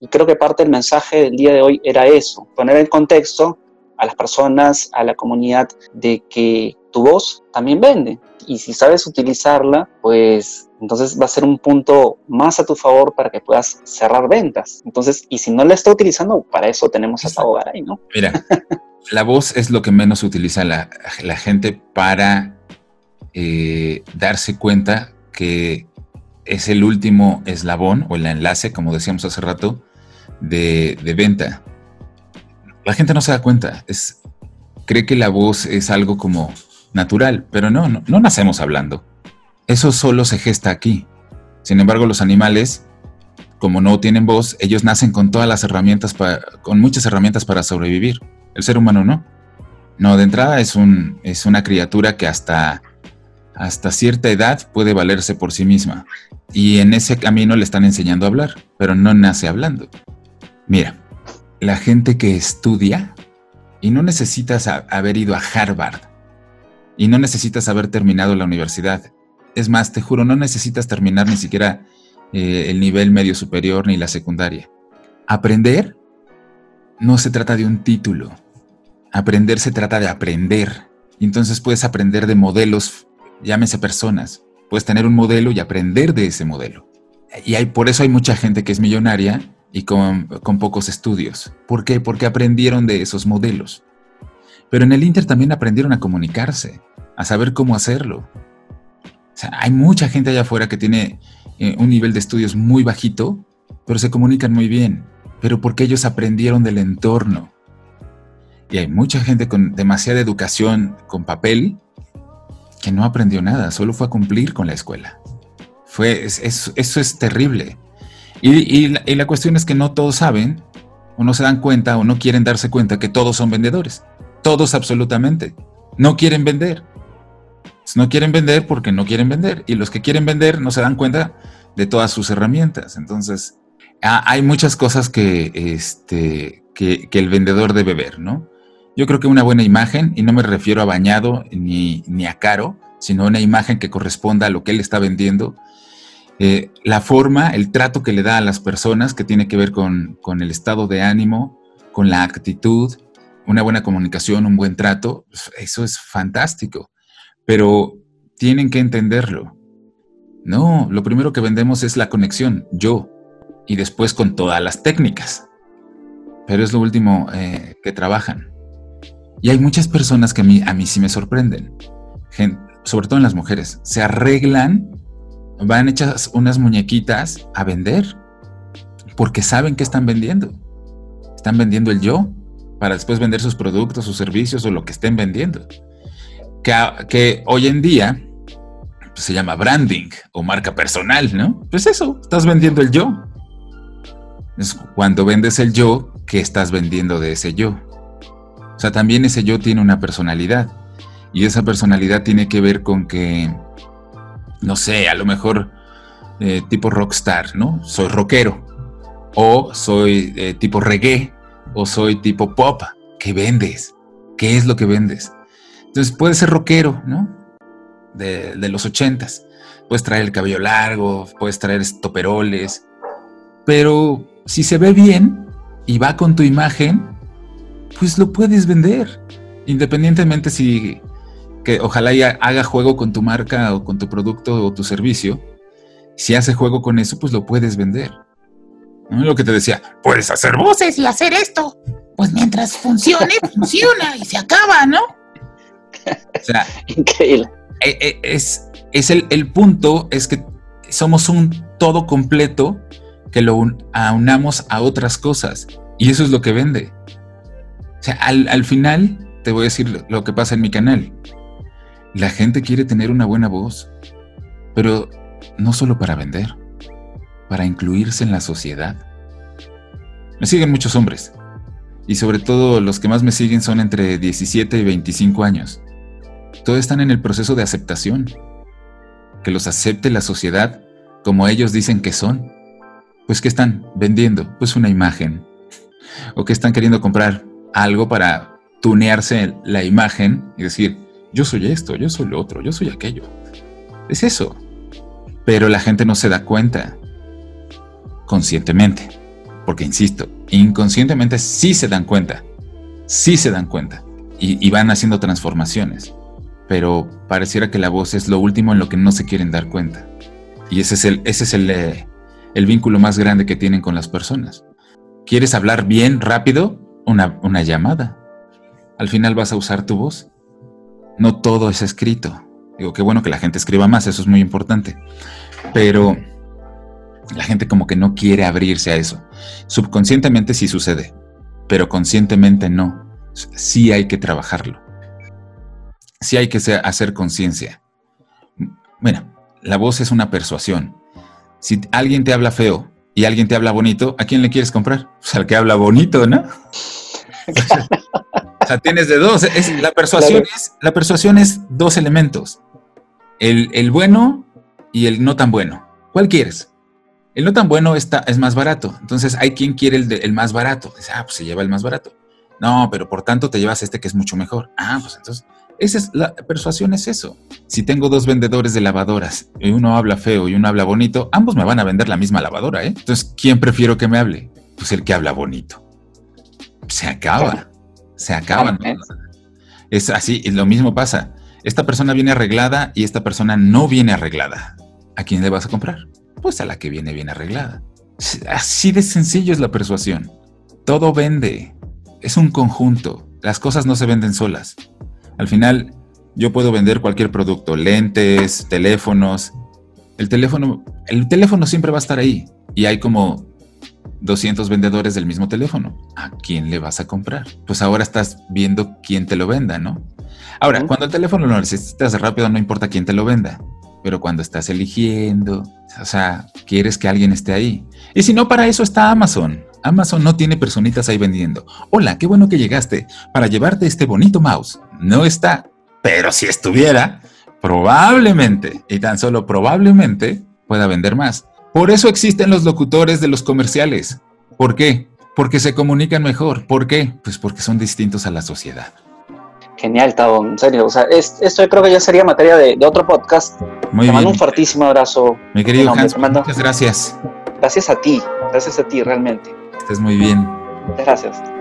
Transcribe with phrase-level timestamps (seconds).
[0.00, 3.58] Y creo que parte del mensaje del día de hoy era eso, poner en contexto
[3.96, 8.18] a las personas, a la comunidad, de que tu voz también vende.
[8.46, 13.14] Y si sabes utilizarla, pues entonces va a ser un punto más a tu favor
[13.14, 14.82] para que puedas cerrar ventas.
[14.84, 17.42] Entonces, y si no la está utilizando, para eso tenemos a
[17.74, 18.00] ahí, ¿no?
[18.14, 18.32] Mira,
[19.10, 20.88] la voz es lo que menos utiliza la,
[21.36, 22.56] gente para
[23.34, 25.86] eh, darse cuenta que
[26.48, 29.84] es el último eslabón o el enlace, como decíamos hace rato,
[30.40, 31.62] de, de venta.
[32.84, 34.22] La gente no se da cuenta, es,
[34.86, 36.52] cree que la voz es algo como
[36.94, 39.04] natural, pero no, no, nacemos hablando.
[39.66, 41.06] Eso solo se gesta aquí.
[41.62, 42.86] Sin embargo, los animales,
[43.58, 46.16] como no tienen voz, ellos nacen con todas las herramientas,
[46.62, 48.20] con muchas herramientas para sobrevivir.
[48.54, 49.24] El ser humano no.
[49.98, 52.82] No, de entrada es, un, es una criatura que hasta,
[53.58, 56.06] hasta cierta edad puede valerse por sí misma.
[56.52, 59.90] Y en ese camino le están enseñando a hablar, pero no nace hablando.
[60.68, 60.94] Mira,
[61.60, 63.14] la gente que estudia,
[63.80, 66.00] y no necesitas haber ido a Harvard,
[66.96, 69.12] y no necesitas haber terminado la universidad.
[69.56, 71.84] Es más, te juro, no necesitas terminar ni siquiera
[72.32, 74.70] eh, el nivel medio superior ni la secundaria.
[75.26, 75.96] Aprender
[77.00, 78.30] no se trata de un título.
[79.12, 80.86] Aprender se trata de aprender.
[81.18, 83.07] Entonces puedes aprender de modelos,
[83.42, 84.42] llámese personas.
[84.70, 86.88] Puedes tener un modelo y aprender de ese modelo.
[87.44, 91.52] Y hay, por eso hay mucha gente que es millonaria y con, con pocos estudios.
[91.66, 92.00] ¿Por qué?
[92.00, 93.84] Porque aprendieron de esos modelos.
[94.70, 96.80] Pero en el Inter también aprendieron a comunicarse,
[97.16, 98.28] a saber cómo hacerlo.
[99.06, 101.20] O sea, hay mucha gente allá afuera que tiene
[101.58, 103.44] eh, un nivel de estudios muy bajito,
[103.86, 105.04] pero se comunican muy bien,
[105.40, 107.52] pero porque ellos aprendieron del entorno.
[108.70, 111.78] Y hay mucha gente con demasiada educación con papel
[112.80, 115.20] que no aprendió nada, solo fue a cumplir con la escuela.
[115.86, 117.76] Fue, eso es terrible.
[118.40, 120.62] Y, la cuestión es que no todos saben,
[121.16, 124.04] o no se dan cuenta, o no quieren darse cuenta que todos son vendedores.
[124.42, 125.54] Todos absolutamente.
[125.96, 126.84] No quieren vender.
[127.96, 129.64] No quieren vender porque no quieren vender.
[129.66, 131.34] Y los que quieren vender no se dan cuenta
[131.74, 132.96] de todas sus herramientas.
[132.96, 133.58] Entonces,
[134.00, 138.48] hay muchas cosas que, este, que, el vendedor debe ver, ¿no?
[138.98, 142.40] Yo creo que una buena imagen, y no me refiero a bañado ni, ni a
[142.40, 145.54] caro, sino una imagen que corresponda a lo que él está vendiendo.
[146.40, 149.70] Eh, la forma, el trato que le da a las personas, que tiene que ver
[149.70, 151.60] con, con el estado de ánimo,
[151.92, 152.92] con la actitud,
[153.46, 156.90] una buena comunicación, un buen trato, pues, eso es fantástico,
[157.46, 157.92] pero
[158.36, 159.56] tienen que entenderlo.
[160.44, 163.08] No, lo primero que vendemos es la conexión, yo,
[163.64, 165.46] y después con todas las técnicas.
[166.48, 168.57] Pero es lo último eh, que trabajan.
[169.40, 171.72] Y hay muchas personas que a mí, a mí sí me sorprenden,
[172.84, 174.90] sobre todo en las mujeres, se arreglan,
[175.60, 178.16] van hechas unas muñequitas a vender,
[179.16, 180.52] porque saben que están vendiendo.
[181.36, 182.32] Están vendiendo el yo,
[182.78, 185.66] para después vender sus productos, sus servicios o lo que estén vendiendo.
[186.62, 186.74] Que,
[187.08, 188.20] que hoy en día
[189.00, 191.66] pues, se llama branding o marca personal, ¿no?
[191.70, 193.24] Pues eso, estás vendiendo el yo.
[194.94, 197.80] Cuando vendes el yo, ¿qué estás vendiendo de ese yo?
[198.78, 200.70] O sea, también ese yo tiene una personalidad.
[201.32, 203.52] Y esa personalidad tiene que ver con que,
[204.62, 205.72] no sé, a lo mejor
[206.38, 207.82] eh, tipo rockstar, ¿no?
[207.82, 208.64] Soy rockero.
[209.34, 211.34] O soy eh, tipo reggae
[211.74, 212.80] o soy tipo pop.
[213.18, 213.96] ¿Qué vendes?
[214.36, 215.32] ¿Qué es lo que vendes?
[215.86, 217.28] Entonces puede ser rockero, ¿no?
[218.14, 219.44] De, los ochentas.
[219.88, 222.86] Puedes traer el cabello largo, puedes traer estoperoles,
[223.66, 225.48] pero si se ve bien
[225.84, 227.17] y va con tu imagen,
[227.98, 229.20] pues lo puedes vender.
[229.66, 231.00] Independientemente si
[231.64, 232.10] que ojalá
[232.40, 235.40] haga juego con tu marca o con tu producto o tu servicio.
[236.16, 238.10] Si hace juego con eso, pues lo puedes vender.
[239.10, 241.76] Lo que te decía, puedes hacer voces y hacer esto.
[242.16, 245.00] Pues mientras funcione, funciona y se acaba, ¿no?
[245.00, 247.50] O sea, increíble.
[247.84, 250.42] Eh, eh, es, es el, el, punto, es que
[250.88, 252.80] somos un todo completo
[253.30, 255.66] que lo aunamos a otras cosas.
[255.98, 256.92] Y eso es lo que vende.
[257.98, 261.12] O sea, al, al final te voy a decir lo que pasa en mi canal.
[262.14, 263.90] La gente quiere tener una buena voz,
[264.74, 265.08] pero
[265.58, 266.54] no solo para vender
[267.48, 268.96] para incluirse en la sociedad.
[270.40, 271.32] Me siguen muchos hombres,
[272.06, 275.82] y sobre todo los que más me siguen son entre 17 y 25 años.
[276.64, 278.26] Todos están en el proceso de aceptación,
[279.42, 280.82] que los acepte la sociedad
[281.24, 282.52] como ellos dicen que son.
[283.26, 285.44] Pues que están vendiendo, pues una imagen,
[286.34, 287.44] o que están queriendo comprar
[287.74, 290.98] algo para tunearse la imagen y decir,
[291.32, 293.22] yo soy esto, yo soy lo otro, yo soy aquello.
[294.08, 294.56] Es eso.
[295.44, 296.96] Pero la gente no se da cuenta
[298.26, 299.08] conscientemente,
[299.64, 302.44] porque insisto, inconscientemente sí se dan cuenta,
[303.06, 304.04] sí se dan cuenta
[304.38, 306.14] y, van haciendo transformaciones,
[306.68, 309.68] pero pareciera que la voz es lo último en lo que no se quieren dar
[309.68, 310.06] cuenta.
[310.70, 312.06] Y ese es el, ese es el, eh,
[312.54, 314.64] el vínculo más grande que tienen con las personas.
[315.26, 316.87] ¿Quieres hablar bien, rápido?
[317.08, 318.18] Una, una llamada.
[318.98, 320.30] Al final vas a usar tu voz.
[321.16, 322.44] No todo es escrito.
[322.78, 324.98] Digo, qué bueno que la gente escriba más, eso es muy importante.
[325.72, 326.18] Pero
[327.34, 329.22] la gente como que no quiere abrirse a eso.
[329.68, 331.14] Subconscientemente sí sucede,
[331.66, 333.06] pero conscientemente no.
[333.32, 334.78] Sí hay que trabajarlo.
[336.20, 337.80] Sí hay que hacer conciencia.
[339.00, 339.32] Bueno,
[339.62, 340.94] la voz es una persuasión.
[341.58, 345.08] Si alguien te habla feo y alguien te habla bonito, ¿a quién le quieres comprar?
[345.20, 346.44] Pues al que habla bonito, ¿no?
[348.60, 349.46] o sea, tienes de dos.
[349.80, 352.60] la, persuasión es, la persuasión es dos elementos.
[353.38, 354.46] El, el bueno
[354.92, 355.86] y el no tan bueno.
[356.12, 356.70] ¿Cuál quieres?
[357.34, 358.96] El no tan bueno está, es más barato.
[359.00, 360.92] Entonces hay quien quiere el, el más barato.
[360.96, 362.14] Dice, ah, pues se lleva el más barato.
[362.60, 364.70] No, pero por tanto te llevas este que es mucho mejor.
[364.76, 365.44] Ah, pues entonces,
[365.78, 367.36] esa es la persuasión es eso.
[367.68, 371.54] Si tengo dos vendedores de lavadoras y uno habla feo y uno habla bonito, ambos
[371.54, 372.88] me van a vender la misma lavadora, ¿eh?
[372.88, 374.50] Entonces, ¿quién prefiero que me hable?
[374.76, 375.87] Pues el que habla bonito.
[376.98, 377.70] Se acaba.
[378.16, 378.76] Se acaba.
[379.88, 381.32] Es así, lo mismo pasa.
[381.62, 384.76] Esta persona viene arreglada y esta persona no viene arreglada.
[385.14, 386.08] ¿A quién le vas a comprar?
[386.42, 387.84] Pues a la que viene bien arreglada.
[388.48, 390.28] Así de sencillo es la persuasión.
[390.84, 391.76] Todo vende.
[392.20, 393.28] Es un conjunto.
[393.42, 394.74] Las cosas no se venden solas.
[395.38, 395.94] Al final,
[396.34, 399.52] yo puedo vender cualquier producto, lentes, teléfonos.
[400.18, 402.46] El teléfono, el teléfono siempre va a estar ahí.
[402.74, 403.46] Y hay como
[404.20, 405.96] 200 vendedores del mismo teléfono.
[406.16, 407.46] ¿A quién le vas a comprar?
[407.66, 410.02] Pues ahora estás viendo quién te lo venda, ¿no?
[410.60, 413.60] Ahora, cuando el teléfono lo necesitas rápido, no importa quién te lo venda.
[414.02, 415.62] Pero cuando estás eligiendo,
[416.00, 417.84] o sea, quieres que alguien esté ahí.
[418.14, 419.64] Y si no, para eso está Amazon.
[419.82, 421.66] Amazon no tiene personitas ahí vendiendo.
[421.90, 424.80] Hola, qué bueno que llegaste para llevarte este bonito mouse.
[425.00, 425.70] No está,
[426.02, 427.20] pero si estuviera,
[427.60, 431.46] probablemente, y tan solo probablemente, pueda vender más.
[431.72, 434.20] Por eso existen los locutores de los comerciales.
[434.56, 435.08] ¿Por qué?
[435.36, 436.66] Porque se comunican mejor.
[436.66, 437.12] ¿Por qué?
[437.22, 438.92] Pues porque son distintos a la sociedad.
[439.76, 440.86] Genial, Tavo, en serio.
[440.86, 443.60] O sea, esto yo creo que ya sería materia de, otro podcast.
[443.92, 445.36] Muy Te mando un fuertísimo abrazo.
[445.54, 447.16] Mi querido Hans, muchas gracias.
[447.60, 448.20] Gracias a ti,
[448.50, 449.54] gracias a ti realmente.
[449.78, 450.48] Estés muy bien.
[450.88, 451.57] Muchas gracias.